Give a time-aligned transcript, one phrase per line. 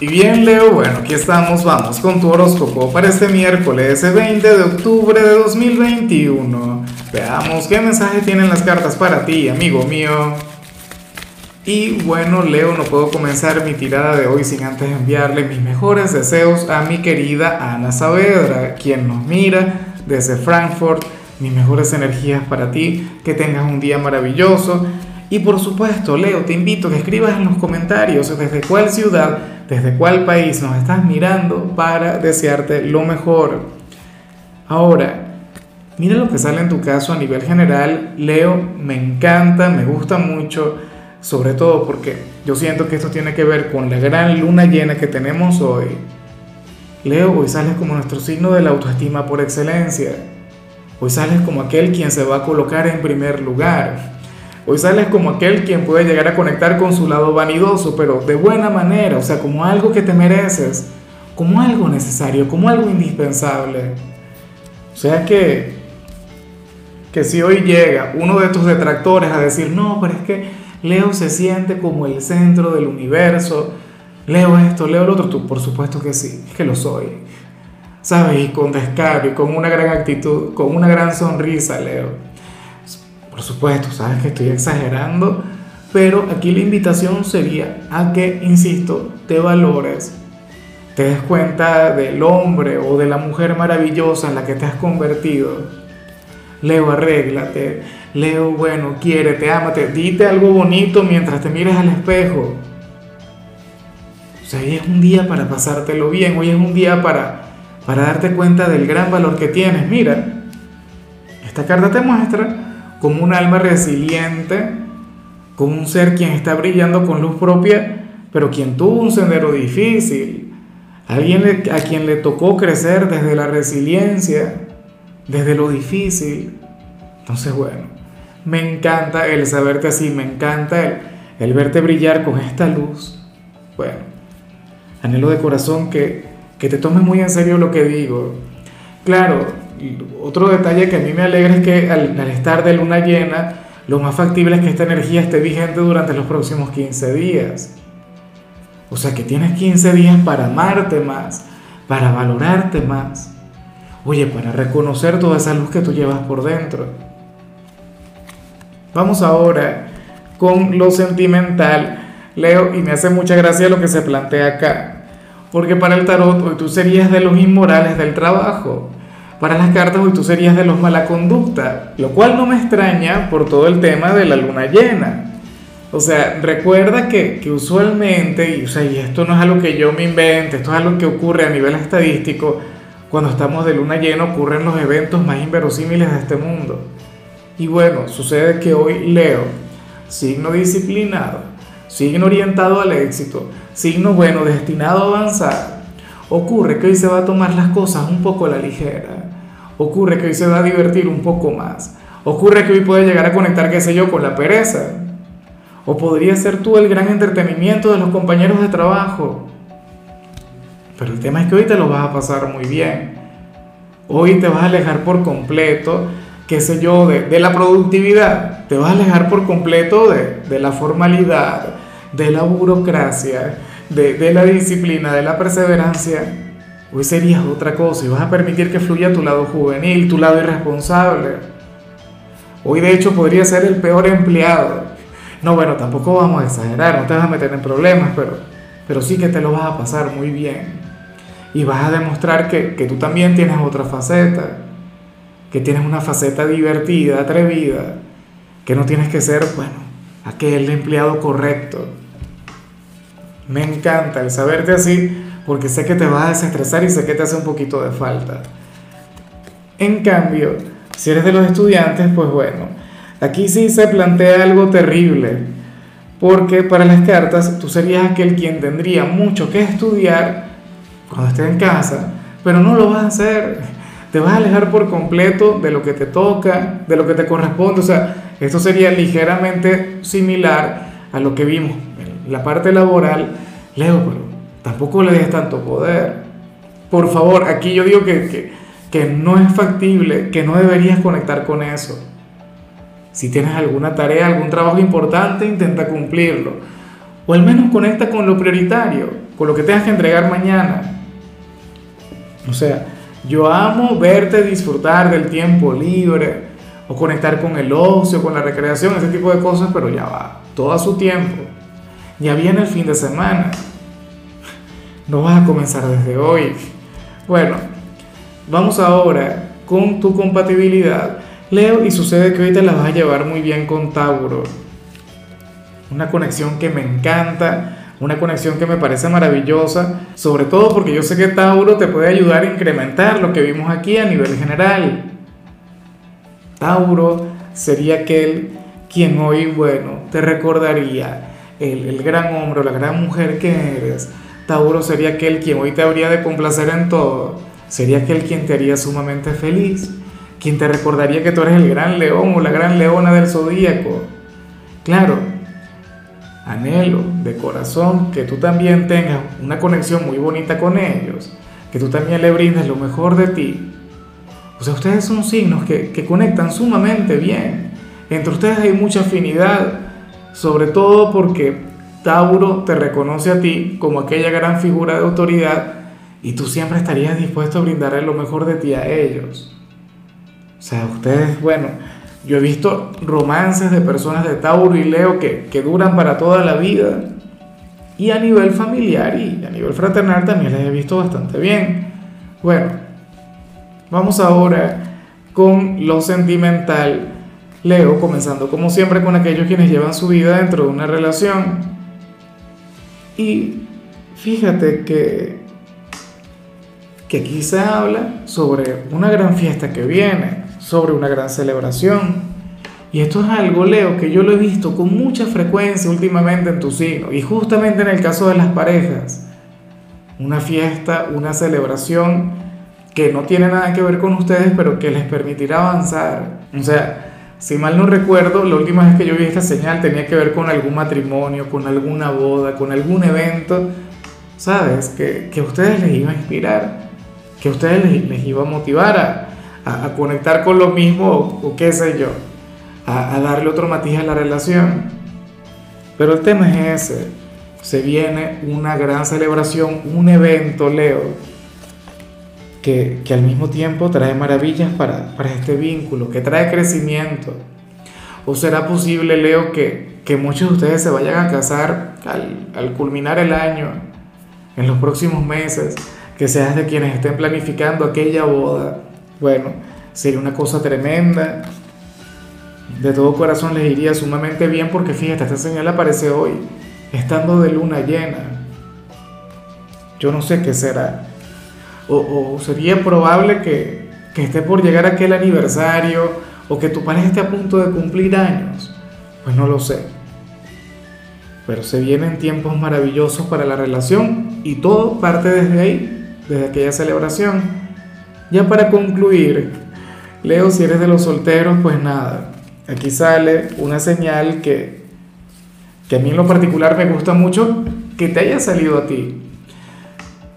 [0.00, 4.62] Y bien Leo, bueno, aquí estamos, vamos con tu horóscopo para este miércoles 20 de
[4.62, 6.86] octubre de 2021.
[7.12, 10.10] Veamos qué mensaje tienen las cartas para ti, amigo mío.
[11.66, 16.14] Y bueno, Leo, no puedo comenzar mi tirada de hoy sin antes enviarle mis mejores
[16.14, 21.04] deseos a mi querida Ana Saavedra, quien nos mira desde Frankfurt.
[21.40, 24.86] Mis mejores energías para ti, que tengas un día maravilloso.
[25.30, 29.38] Y por supuesto, Leo, te invito a que escribas en los comentarios desde cuál ciudad,
[29.68, 33.60] desde cuál país nos estás mirando para desearte lo mejor.
[34.66, 35.28] Ahora,
[35.98, 38.14] mira lo que sale en tu caso a nivel general.
[38.18, 40.78] Leo, me encanta, me gusta mucho,
[41.20, 44.96] sobre todo porque yo siento que esto tiene que ver con la gran luna llena
[44.96, 45.86] que tenemos hoy.
[47.04, 50.10] Leo, hoy sales como nuestro signo de la autoestima por excelencia.
[51.00, 54.19] Hoy sales como aquel quien se va a colocar en primer lugar.
[54.70, 58.36] Hoy sales como aquel quien puede llegar a conectar con su lado vanidoso, pero de
[58.36, 60.86] buena manera, o sea, como algo que te mereces,
[61.34, 63.94] como algo necesario, como algo indispensable.
[64.94, 65.72] O sea que,
[67.10, 70.50] que si hoy llega uno de tus detractores a decir, no, pero es que
[70.84, 73.72] Leo se siente como el centro del universo,
[74.28, 77.06] leo esto, leo lo otro, tú por supuesto que sí, es que lo soy.
[78.02, 78.44] ¿sabes?
[78.44, 82.29] Y con descaro y con una gran actitud, con una gran sonrisa, Leo.
[83.40, 85.42] Por supuesto, sabes que estoy exagerando,
[85.94, 90.14] pero aquí la invitación sería a que, insisto, te valores,
[90.94, 94.74] te des cuenta del hombre o de la mujer maravillosa en la que te has
[94.74, 95.56] convertido.
[96.60, 97.82] Leo, arréglate.
[98.12, 99.88] Leo, bueno, quiérete, ámate.
[99.88, 102.56] Dite algo bonito mientras te mires al espejo.
[104.44, 107.40] O sea, hoy es un día para pasártelo bien, hoy es un día para
[107.86, 109.88] para darte cuenta del gran valor que tienes.
[109.88, 110.26] Mira,
[111.46, 112.66] esta carta te muestra
[113.00, 114.70] como un alma resiliente,
[115.56, 120.52] como un ser quien está brillando con luz propia, pero quien tuvo un sendero difícil,
[121.08, 124.68] alguien a quien le tocó crecer desde la resiliencia,
[125.26, 126.58] desde lo difícil.
[127.20, 127.88] Entonces, bueno,
[128.44, 131.00] me encanta el saberte así, me encanta
[131.38, 133.18] el, verte brillar con esta luz.
[133.76, 133.98] Bueno,
[135.02, 136.30] anhelo de corazón que
[136.60, 138.34] que te tomes muy en serio lo que digo.
[139.04, 139.46] Claro,
[140.22, 143.54] otro detalle que a mí me alegra es que al, estar de luna llena,
[143.86, 147.74] lo más factible es que esta energía esté vigente durante los próximos 15 días.
[148.90, 151.44] O sea que tienes 15 días para amarte más,
[151.86, 153.34] para valorarte más.
[154.04, 156.86] Oye, para reconocer toda esa luz que tú llevas por dentro.
[158.94, 159.88] Vamos ahora
[160.38, 161.98] con lo sentimental,
[162.34, 165.04] Leo, y me hace mucha gracia lo que se plantea acá.
[165.52, 168.90] Porque para el tarot hoy tú serías de los inmorales del trabajo.
[169.40, 173.30] Para las cartas hoy tú serías de los mala conducta, lo cual no me extraña
[173.30, 175.32] por todo el tema de la luna llena.
[175.92, 179.78] O sea, recuerda que, que usualmente, y, o sea, y esto no es algo que
[179.78, 182.60] yo me invente, esto es algo que ocurre a nivel estadístico,
[183.10, 186.78] cuando estamos de luna llena ocurren los eventos más inverosímiles de este mundo.
[187.58, 189.44] Y bueno, sucede que hoy Leo,
[190.06, 191.40] signo disciplinado,
[191.88, 195.80] signo orientado al éxito, signo bueno, destinado a avanzar,
[196.28, 199.29] ocurre que hoy se va a tomar las cosas un poco a la ligera,
[199.82, 203.24] ocurre que hoy se va a divertir un poco más, ocurre que hoy puede llegar
[203.24, 204.90] a conectar, qué sé yo, con la pereza,
[205.86, 209.48] o podría ser tú el gran entretenimiento de los compañeros de trabajo.
[210.98, 213.14] Pero el tema es que hoy te lo vas a pasar muy bien.
[214.06, 216.08] Hoy te vas a alejar por completo,
[216.46, 218.66] qué sé yo, de, la productividad.
[218.68, 221.76] Te vas a alejar por completo de, de la formalidad,
[222.12, 223.56] de la burocracia,
[223.88, 226.49] de, la disciplina, de la perseverancia,
[226.92, 230.38] hoy serías otra cosa y vas a permitir que fluya tu lado juvenil, tu lado
[230.38, 231.36] irresponsable.
[232.64, 234.84] Hoy de hecho podría ser el peor empleado.
[235.42, 238.38] No, bueno, tampoco vamos a exagerar, no te vas a meter en problemas, pero,
[238.86, 240.80] pero sí que te lo vas a pasar muy bien.
[241.54, 244.58] Y vas a demostrar que, que tú también tienes otra faceta,
[245.50, 247.96] que tienes una faceta divertida, atrevida,
[248.64, 249.72] que no tienes que ser, bueno,
[250.24, 251.86] aquel empleado correcto,
[253.48, 257.12] me encanta el saberte así porque sé que te vas a desestresar y sé que
[257.12, 258.40] te hace un poquito de falta.
[259.80, 260.56] En cambio,
[260.96, 262.68] si eres de los estudiantes, pues bueno,
[263.20, 265.38] aquí sí se plantea algo terrible,
[266.20, 270.50] porque para las cartas tú serías aquel quien tendría mucho que estudiar
[271.08, 272.12] cuando estés en casa,
[272.44, 273.58] pero no lo vas a hacer.
[274.12, 277.26] Te vas a alejar por completo de lo que te toca, de lo que te
[277.26, 277.80] corresponde.
[277.80, 281.72] O sea, esto sería ligeramente similar a lo que vimos
[282.28, 283.32] la parte laboral,
[283.74, 284.29] Leo, pero
[284.62, 286.24] tampoco le des tanto poder.
[286.90, 288.52] Por favor, aquí yo digo que,
[288.90, 291.98] que, no es factible, que no deberías conectar con eso.
[293.12, 296.54] Si tienes alguna tarea, algún trabajo importante, intenta cumplirlo.
[297.26, 300.82] O al menos conecta con lo prioritario, con lo que tengas que entregar mañana.
[302.48, 302.86] O sea,
[303.28, 306.50] yo amo verte disfrutar del tiempo libre
[306.88, 310.40] o conectar con el ocio, con la recreación, ese tipo de cosas, pero ya va,
[310.56, 311.42] todo a su tiempo.
[312.18, 313.52] Ya viene el fin de semana.
[315.10, 316.52] No vas a comenzar desde hoy.
[317.26, 317.56] Bueno,
[318.48, 321.18] vamos ahora con tu compatibilidad.
[321.50, 324.44] Leo, y sucede que hoy te la vas a llevar muy bien con Tauro.
[325.90, 331.02] Una conexión que me encanta, una conexión que me parece maravillosa, sobre todo porque yo
[331.02, 335.10] sé que Tauro te puede ayudar a incrementar lo que vimos aquí a nivel general.
[336.60, 338.50] Tauro sería aquel
[338.88, 344.08] quien hoy, bueno, te recordaría el, el gran hombre o la gran mujer que eres.
[344.46, 347.40] Tauro sería aquel quien hoy te habría de complacer en todo.
[347.68, 349.90] Sería aquel quien te haría sumamente feliz.
[350.40, 354.02] Quien te recordaría que tú eres el gran león o la gran leona del zodíaco.
[354.84, 355.18] Claro,
[356.46, 361.32] anhelo de corazón que tú también tengas una conexión muy bonita con ellos.
[361.70, 363.72] Que tú también le brindes lo mejor de ti.
[364.58, 367.70] O sea, ustedes son signos que, que conectan sumamente bien.
[368.10, 369.78] Entre ustedes hay mucha afinidad,
[370.32, 371.69] sobre todo porque
[372.02, 375.74] Tauro te reconoce a ti como aquella gran figura de autoridad
[376.22, 379.54] y tú siempre estarías dispuesto a brindarle lo mejor de ti a ellos.
[380.58, 381.68] O sea, ustedes, bueno,
[382.26, 386.44] yo he visto romances de personas de Tauro y Leo que, que duran para toda
[386.44, 387.04] la vida.
[387.96, 391.92] Y a nivel familiar y a nivel fraternal también les he visto bastante bien.
[392.42, 392.72] Bueno,
[393.90, 394.82] vamos ahora
[395.32, 397.08] con lo sentimental.
[397.62, 401.79] Leo, comenzando como siempre con aquellos quienes llevan su vida dentro de una relación.
[403.20, 403.66] Y
[404.16, 405.40] fíjate que,
[407.06, 412.30] que aquí se habla sobre una gran fiesta que viene, sobre una gran celebración.
[412.92, 416.60] Y esto es algo, Leo, que yo lo he visto con mucha frecuencia últimamente en
[416.60, 419.26] tu signo, y justamente en el caso de las parejas.
[420.18, 422.32] Una fiesta, una celebración
[422.94, 426.40] que no tiene nada que ver con ustedes, pero que les permitirá avanzar.
[426.58, 427.09] O sea,
[427.40, 430.34] si mal no recuerdo, la última vez que yo vi esta señal tenía que ver
[430.34, 433.70] con algún matrimonio, con alguna boda, con algún evento,
[434.36, 434.90] ¿sabes?
[434.90, 436.90] Que, que a ustedes les iba a inspirar,
[437.40, 438.98] que a ustedes les, iba a motivar
[439.64, 442.08] a, a, conectar con lo mismo o, qué sé yo,
[442.86, 444.90] a, a darle otro matiz a la relación.
[445.96, 447.06] Pero el tema es ese,
[447.62, 451.00] se viene una gran celebración, un evento, Leo,
[452.62, 457.34] que, al mismo tiempo trae maravillas para, este vínculo, que trae crecimiento.
[458.26, 462.72] ¿O será posible, Leo, que, que muchos de ustedes se vayan a casar al, al,
[462.74, 463.70] culminar el año,
[464.56, 465.74] en los próximos meses,
[466.18, 468.82] que seas de quienes estén planificando aquella boda?
[469.20, 469.52] Bueno,
[469.92, 471.42] sería una cosa tremenda.
[472.82, 476.32] De todo corazón les iría sumamente bien porque fíjate, esta señal aparece hoy,
[476.92, 478.18] estando de luna llena.
[479.98, 481.09] Yo no sé qué será
[481.90, 486.10] o, sería probable que, esté por llegar aquel aniversario
[486.48, 488.70] o que tu pareja esté a punto de cumplir años.
[489.24, 489.80] Pues no lo sé.
[491.46, 496.72] Pero se vienen tiempos maravillosos para la relación y todo parte desde ahí, desde aquella
[496.72, 497.40] celebración.
[498.30, 499.52] Ya para concluir,
[500.22, 502.32] Leo, si eres de los solteros, pues nada,
[502.68, 504.82] aquí sale una señal que,
[505.88, 507.64] que a mí en lo particular me gusta mucho
[507.96, 509.29] que te haya salido a ti.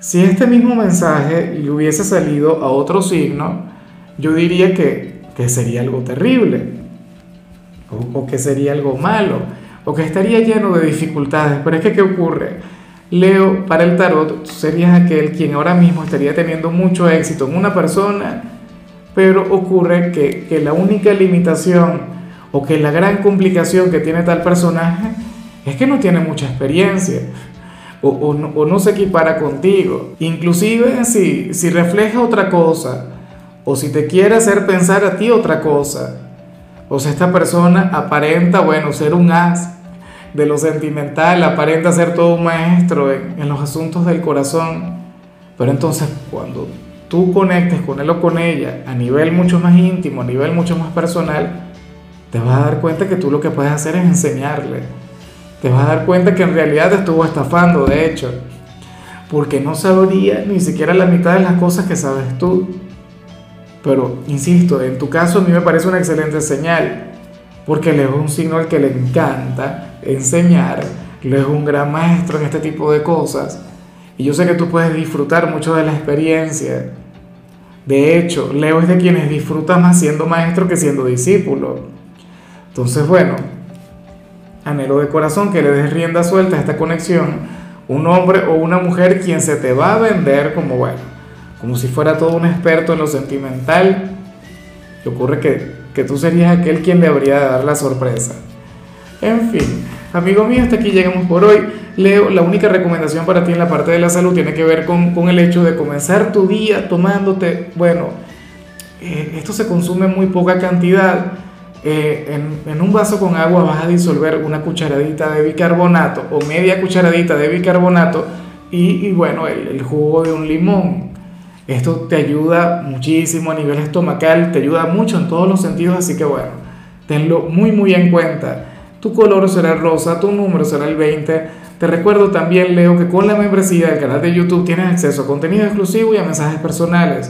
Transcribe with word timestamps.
Si 0.04 0.22
este 0.22 0.48
mismo 0.48 0.76
mensaje 0.76 1.58
le 1.64 1.72
hubiese 1.72 2.04
salido 2.04 2.62
a 2.62 2.70
otro 2.70 3.02
signo, 3.02 3.62
yo 4.18 4.34
diría 4.34 4.74
que, 4.74 5.22
que 5.34 5.48
sería 5.48 5.80
algo 5.80 6.00
terrible, 6.00 6.62
o, 8.14 8.28
que 8.28 8.38
sería 8.38 8.74
algo 8.74 8.98
malo, 8.98 9.38
o 9.86 9.94
que 9.94 10.04
estaría 10.04 10.42
lleno 10.42 10.74
de 10.74 10.88
dificultades. 10.88 11.60
Pero 11.64 11.78
es 11.78 11.82
que, 11.82 11.94
¿qué 11.94 12.02
ocurre? 12.02 12.58
Leo, 13.12 13.66
para 13.66 13.86
el 13.86 13.96
tarot, 13.96 14.46
serías 14.46 15.02
aquel 15.02 15.32
quien 15.32 15.54
ahora 15.54 15.74
mismo 15.74 16.04
estaría 16.04 16.36
teniendo 16.36 16.70
mucho 16.70 17.10
éxito 17.10 17.48
en 17.48 17.56
una 17.56 17.74
persona, 17.74 18.44
pero 19.16 19.56
ocurre 19.56 20.12
que, 20.12 20.48
que 20.50 20.60
la 20.60 20.74
única 20.74 21.14
limitación 21.14 22.02
o 22.52 22.62
que 22.62 22.78
la 22.78 22.92
gran 22.92 23.20
complicación 23.20 23.90
que 23.90 24.02
tiene 24.02 24.24
tal 24.24 24.44
personaje 24.44 25.12
es 25.66 25.78
que 25.78 25.88
no 25.88 25.98
tiene 26.00 26.20
mucha 26.20 26.46
experiencia 26.46 27.22
o, 28.04 28.66
no, 28.66 28.80
se 28.80 28.92
equipara 28.92 29.38
contigo. 29.38 30.14
Inclusive 30.20 31.06
si, 31.06 31.54
si 31.54 31.70
refleja 31.70 32.22
otra 32.22 32.50
cosa 32.50 33.06
o 33.64 33.76
si 33.78 33.92
te 33.92 34.08
quiere 34.08 34.36
hacer 34.36 34.66
pensar 34.66 35.06
a 35.06 35.16
ti 35.16 35.32
otra 35.32 35.62
cosa. 35.62 36.18
O 36.90 37.00
sea, 37.00 37.12
esta 37.12 37.32
persona 37.32 37.90
aparenta, 37.94 38.60
bueno, 38.60 38.92
ser 38.92 39.14
un 39.14 39.32
as 39.32 39.78
de 40.34 40.46
lo 40.46 40.58
sentimental, 40.58 41.42
aparenta 41.44 41.92
ser 41.94 42.14
todo 42.14 42.36
un 42.36 42.44
maestro 42.44 43.12
en, 43.12 43.36
en 43.40 43.48
los 43.48 43.62
asuntos 43.62 44.06
del 44.06 44.20
corazón. 44.20 44.98
Pero 45.58 45.72
entonces 45.72 46.10
cuando 46.30 46.68
tú 47.08 47.32
conectes 47.32 47.80
con 47.82 48.02
él 48.02 48.10
o 48.10 48.20
con 48.20 48.38
ella 48.38 48.84
a 48.86 48.94
nivel 48.94 49.32
mucho 49.32 49.60
más 49.60 49.78
íntimo, 49.78 50.24
a 50.24 50.26
nivel 50.26 50.52
mucho 50.52 50.76
más 50.76 50.92
personal, 50.92 51.70
te 52.32 52.40
vas 52.40 52.58
a 52.58 52.66
dar 52.66 52.82
cuenta 52.82 53.08
que 53.08 53.16
tú 53.16 53.32
lo 53.32 53.40
que 53.40 53.50
puedes 53.50 53.72
hacer 53.72 53.96
es 53.96 54.04
enseñarle 54.04 55.03
te 55.64 55.70
vas 55.70 55.86
a 55.86 55.96
dar 55.96 56.06
cuenta 56.06 56.36
que 56.36 56.44
en 56.44 56.54
realidad 56.54 56.90
te 56.90 56.96
estuvo 56.98 57.24
estafando, 57.24 57.86
de 57.86 58.06
hecho, 58.06 58.30
porque 59.32 59.62
no 59.62 59.76
sabría 59.76 60.44
ni 60.46 60.60
siquiera 60.60 60.94
la 60.94 61.06
mitad 61.06 61.36
de 61.36 61.40
las 61.40 61.54
cosas 61.54 61.86
que 61.86 61.96
sabes 61.96 62.38
tú. 62.38 62.68
Pero, 63.82 64.18
insisto, 64.28 64.82
en 64.82 64.98
tu 64.98 65.08
caso 65.08 65.40
a 65.40 65.42
mí 65.42 65.54
me 65.54 65.62
parece 65.62 65.88
una 65.88 66.00
excelente 66.00 66.42
señal, 66.42 67.12
porque 67.66 67.94
Leo 67.94 68.10
es 68.10 68.16
un 68.16 68.28
signo 68.28 68.58
al 68.58 68.68
que 68.68 68.78
le 68.78 68.92
encanta 68.92 70.00
enseñar, 70.02 70.84
Leo 71.22 71.44
es 71.44 71.48
un 71.48 71.64
gran 71.64 71.94
maestro 71.94 72.40
en 72.40 72.44
este 72.44 72.60
tipo 72.60 72.92
de 72.92 73.02
cosas, 73.02 73.62
y 74.18 74.26
yo 74.26 74.34
sé 74.34 74.46
que 74.46 74.56
tú 74.56 74.68
puedes 74.68 74.94
disfrutar 74.94 75.50
mucho 75.50 75.76
de 75.76 75.86
la 75.86 75.94
experiencia. 75.94 76.92
De 77.86 78.18
hecho, 78.20 78.52
Leo 78.52 78.82
es 78.82 78.90
de 78.90 78.98
quienes 78.98 79.30
disfruta 79.30 79.78
más 79.78 79.98
siendo 79.98 80.26
maestro 80.26 80.68
que 80.68 80.76
siendo 80.76 81.06
discípulo. 81.06 81.86
Entonces, 82.68 83.08
bueno, 83.08 83.38
anhelo 84.66 85.00
de 85.00 85.08
corazón 85.08 85.52
que 85.52 85.62
le 85.62 85.72
des 85.72 85.92
rienda 85.92 86.24
suelta 86.24 86.58
a 86.58 86.60
esta 86.60 86.78
conexión, 86.78 87.40
un 87.88 88.08
hombre 88.08 88.46
o 88.48 88.54
una 88.54 88.80
mujer 88.80 89.22
quien 89.22 89.42
se 89.42 89.56
te 89.56 89.74
va 89.74 89.96
a 89.96 90.00
vender 90.00 90.54
como 90.54 90.78
bueno, 90.78 91.00
como 91.60 91.76
si 91.76 91.88
fuera 91.88 92.18
todo 92.18 92.36
un 92.36 92.46
experto 92.46 92.94
en 92.94 93.00
lo 93.00 93.08
sentimental. 93.08 94.12
Y 95.06 95.10
ocurre 95.10 95.40
que, 95.40 95.72
que 95.94 96.04
tú 96.04 96.18
serías 96.18 96.58
aquel 96.58 96.82
quien 96.82 97.00
le 97.00 97.08
habría 97.08 97.40
de 97.40 97.46
dar 97.46 97.64
la 97.66 97.76
sorpresa. 97.76 98.34
En 99.22 99.52
fin, 99.52 99.86
amigo 100.14 100.46
mío, 100.46 100.64
hasta 100.64 100.78
aquí 100.78 100.92
llegamos 100.92 101.28
por 101.28 101.44
hoy. 101.44 101.60
Leo, 101.96 102.30
la 102.30 102.42
única 102.42 102.70
recomendación 102.70 103.26
para 103.26 103.44
ti 103.44 103.52
en 103.52 103.60
la 103.60 103.70
parte 103.70 103.92
de 103.92 104.00
la 104.00 104.10
salud 104.10 104.34
tiene 104.34 104.54
que 104.54 104.64
ver 104.64 104.86
con, 104.86 105.14
con 105.14 105.30
el 105.30 105.38
hecho 105.40 105.64
de 105.64 105.76
comenzar 105.76 106.32
tu 106.32 106.48
día 106.48 106.90
tomándote, 106.90 107.70
bueno, 107.76 108.10
eh, 109.04 109.36
esto 109.38 109.52
se 109.52 109.68
consume 109.68 110.06
en 110.06 110.16
muy 110.16 110.28
poca 110.28 110.60
cantidad. 110.60 111.34
Eh, 111.86 112.40
en, 112.66 112.82
un 112.82 112.94
vaso 112.94 113.20
con 113.20 113.36
agua 113.36 113.64
vas 113.64 113.84
a 113.84 113.88
disolver 113.88 114.38
una 114.38 114.62
cucharadita 114.62 115.32
de 115.32 115.44
bicarbonato 115.44 116.24
o 116.32 116.40
media 116.46 116.80
cucharadita 116.80 117.36
de 117.36 117.50
bicarbonato 117.50 118.26
y, 118.72 119.08
y 119.08 119.12
bueno, 119.12 119.48
el, 119.48 119.68
el, 119.68 119.82
jugo 119.82 120.24
de 120.24 120.32
un 120.32 120.48
limón. 120.48 121.12
Esto 121.68 122.08
te 122.10 122.16
ayuda 122.16 122.84
muchísimo 122.86 123.52
a 123.52 123.56
nivel 123.56 123.80
estomacal, 123.80 124.52
te 124.52 124.60
ayuda 124.60 124.86
mucho 124.86 125.18
en 125.18 125.28
todos 125.28 125.48
los 125.48 125.62
sentidos, 125.62 125.98
así 125.98 126.16
que 126.16 126.24
bueno, 126.24 126.52
tenlo 127.08 127.48
muy 127.50 127.72
muy 127.72 127.94
en 127.94 128.12
cuenta. 128.12 128.66
Tu 129.02 129.14
color 129.14 129.50
será 129.50 129.76
rosa, 129.76 130.22
tu 130.22 130.32
número 130.32 130.64
será 130.64 130.88
el 130.88 130.96
20. 130.96 131.48
Te 131.78 131.88
recuerdo 131.88 132.32
también, 132.32 132.76
Leo, 132.76 132.98
que 132.98 133.10
con 133.10 133.28
la 133.28 133.36
membresía 133.36 133.88
del 133.88 134.00
canal 134.00 134.22
de 134.22 134.34
YouTube 134.34 134.64
tienes 134.64 134.88
acceso 134.88 135.24
a 135.24 135.28
contenido 135.28 135.66
exclusivo 135.66 136.14
y 136.14 136.18
a 136.18 136.24
mensajes 136.24 136.62
personales. 136.62 137.30